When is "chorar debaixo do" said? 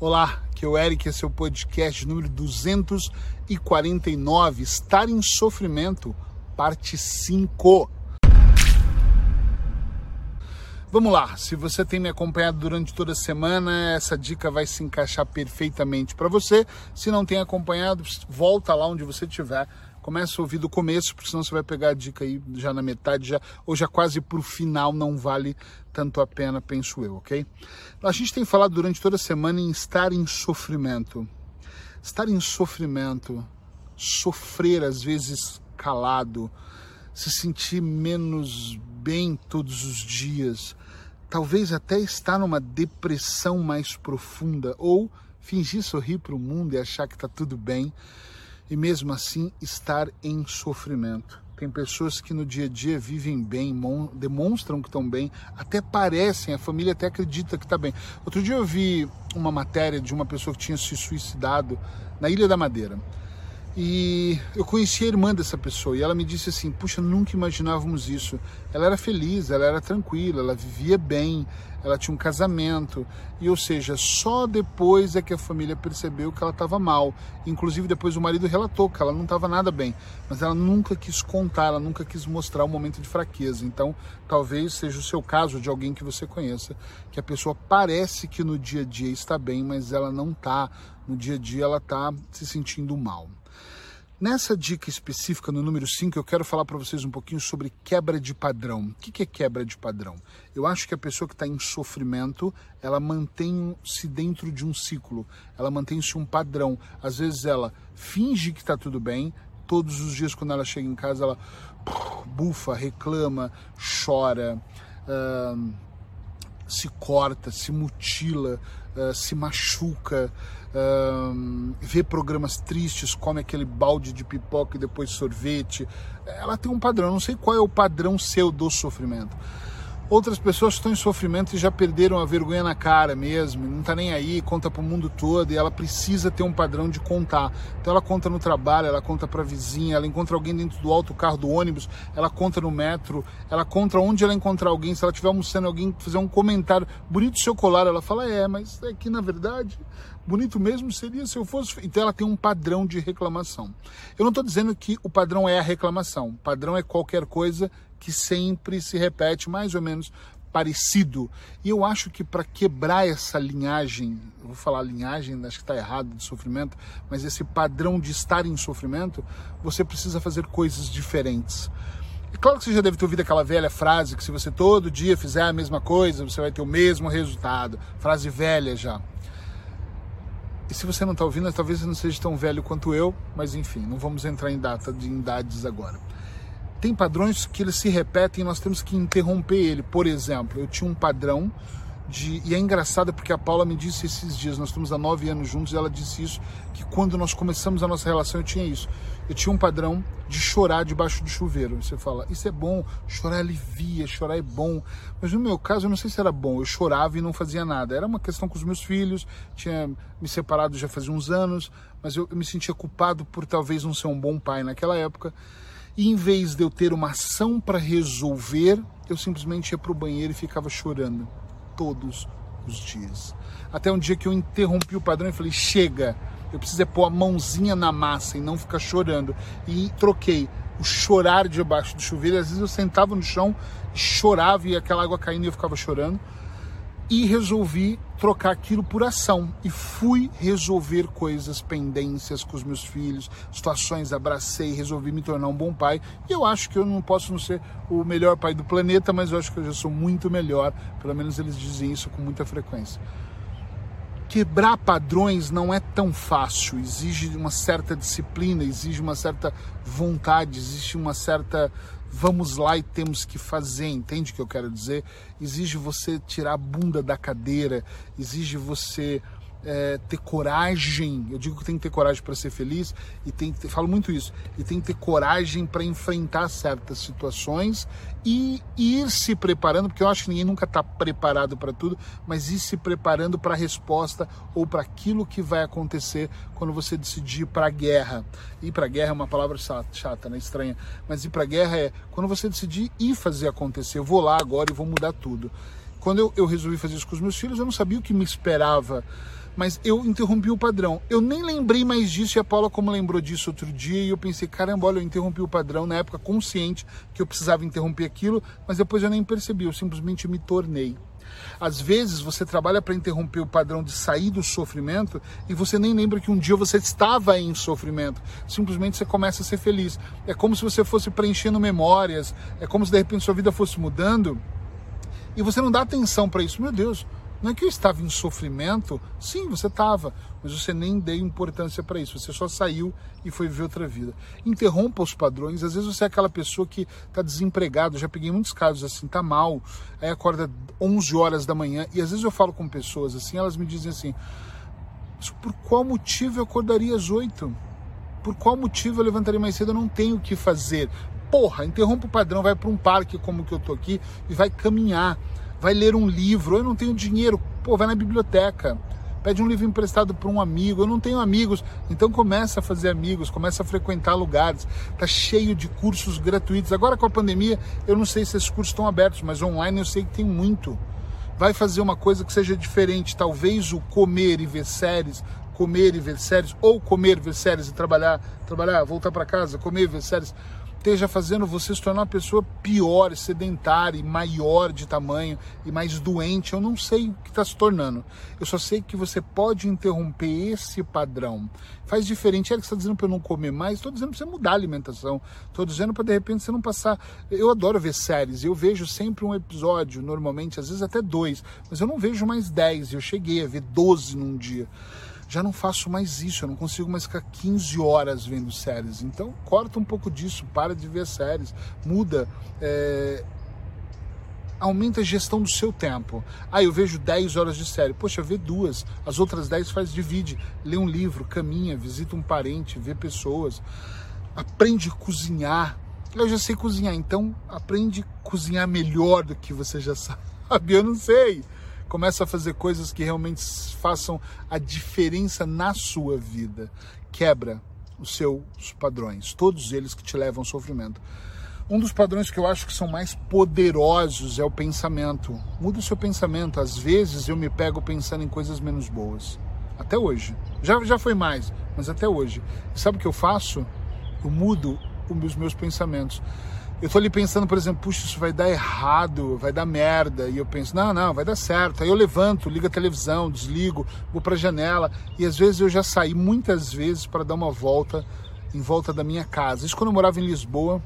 200.38-201.28, 230.84-232.00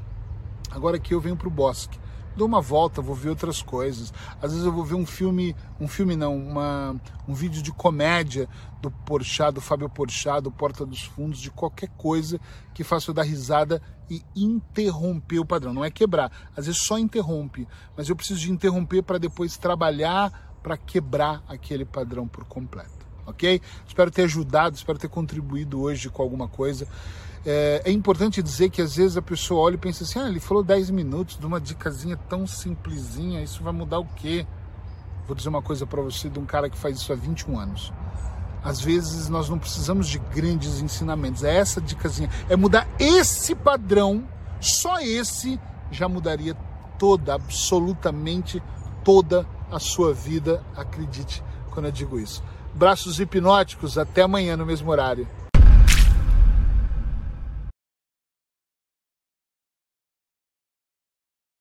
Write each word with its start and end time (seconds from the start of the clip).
Agora 0.71 0.97
aqui 0.97 1.12
eu 1.12 1.21
venho 1.21 1.37
para 1.37 1.49
o 1.49 1.50
bosque 1.50 1.99
dou 2.37 2.46
uma 2.46 2.61
volta, 2.61 3.02
vou 3.02 3.14
ver 3.14 3.31
outras 3.31 3.62
coisas. 3.62 4.12
Às 4.40 4.52
vezes 4.52 4.64
eu 4.64 4.73
vou 4.73 4.84
ver 4.84 4.94
um 4.94 5.06
filme, 5.06 5.55
um 5.81 5.88
filme 5.88 6.17
não, 6.17 6.37
uma, 6.37 6.96
um 7.26 7.34
vídeo 7.34 7.62
de 7.62 7.73
comédia 7.73 8.49
do 8.81 8.90
Porchat, 8.90 9.52
do 9.52 9.61
Fábio 9.61 9.88
Porchat, 9.88 10.43
do 10.43 10.50
Porta 10.50 10.84
dos 10.84 11.02
Fundos, 11.02 11.40
de 11.40 11.50
qualquer 11.50 11.88
coisa 11.90 12.40
que 12.75 12.82
faça 12.82 13.11
eu 13.11 13.14
dar 13.14 13.23
risada 13.23 13.81
e 14.11 14.23
interromper 14.34 15.38
o 15.38 15.46
padrão. 15.46 15.73
Não 15.73 15.84
é 15.84 15.90
quebrar, 15.90 16.31
às 16.56 16.67
vezes 16.67 16.82
só 16.82 16.99
interrompe, 16.99 17.67
mas 17.96 18.08
eu 18.08 18.17
preciso 18.17 18.40
de 18.40 18.50
interromper 18.50 19.02
para 19.02 19.19
depois 19.19 19.56
trabalhar 19.56 20.50
para 20.62 20.76
quebrar 20.76 21.43
aquele 21.49 21.84
padrão 21.84 22.26
por 22.26 22.44
completo. 22.44 23.02
Ok? 23.26 23.61
Espero 23.87 24.11
ter 24.11 24.23
ajudado, 24.23 24.76
espero 24.76 24.99
ter 24.99 25.08
contribuído 25.08 25.81
hoje 25.81 26.08
com 26.08 26.23
alguma 26.23 26.49
coisa. 26.49 26.87
É, 27.44 27.83
é, 27.85 27.91
importante 27.91 28.41
dizer 28.41 28.71
que 28.71 28.81
às 28.81 28.94
vezes 28.94 29.17
a 29.17 29.23
pessoa 29.23 29.62
olha 29.62 29.75
e 29.75 29.79
pensa 29.79 30.05
assim: 30.05 30.19
ah, 30.21 30.29
ele 30.29 30.39
falou 30.39 30.62
10 30.62 30.91
minutos 30.91 31.37
de 31.37 31.44
uma 31.44 31.61
dicasinha 31.61 32.17
tão 32.29 32.47
simplesinha, 32.47 33.43
isso 33.43 33.62
vai 33.65 33.73
mudar 33.73 33.99
o 33.99 34.06
quê? 34.06 34.47
Vou 35.27 35.35
dizer 35.35 35.49
uma 35.49 35.62
coisa 35.62 35.85
para 35.85 36.00
você 36.00 36.29
de 36.29 36.39
um 36.39 36.44
cara 36.44 36.71
que 36.71 36.79
faz 36.79 36.99
isso 36.99 37.12
há 37.12 37.17
21 37.17 37.59
anos. 37.59 37.93
Às 38.62 38.81
vezes 38.81 39.29
nós 39.29 39.49
não 39.49 39.59
precisamos 39.59 40.06
de 40.06 40.21
grandes 40.21 40.81
ensinamentos, 40.81 41.43
é 41.43 41.56
essa 41.56 41.81
dicasinha, 41.81 42.31
é 42.49 42.55
mudar 42.55 42.87
esse 42.99 43.56
padrão, 43.56 44.22
só 44.61 45.01
esse 45.01 45.61
já 45.91 46.08
mudaria 46.08 46.55
toda, 46.96 47.34
absolutamente 47.34 48.63
toda 49.03 49.44
a 49.70 49.81
sua 49.81 50.15
vida, 50.15 50.63
acredite 50.77 51.43
quando 51.72 51.87
eu 51.87 51.93
digo 51.93 52.20
isso. 52.20 52.43
Braços 52.72 53.19
hipnóticos, 53.19 53.99
até 53.99 54.22
amanhã 54.22 54.56
no 54.56 54.65
mesmo 54.65 54.91
horário. 54.91 55.27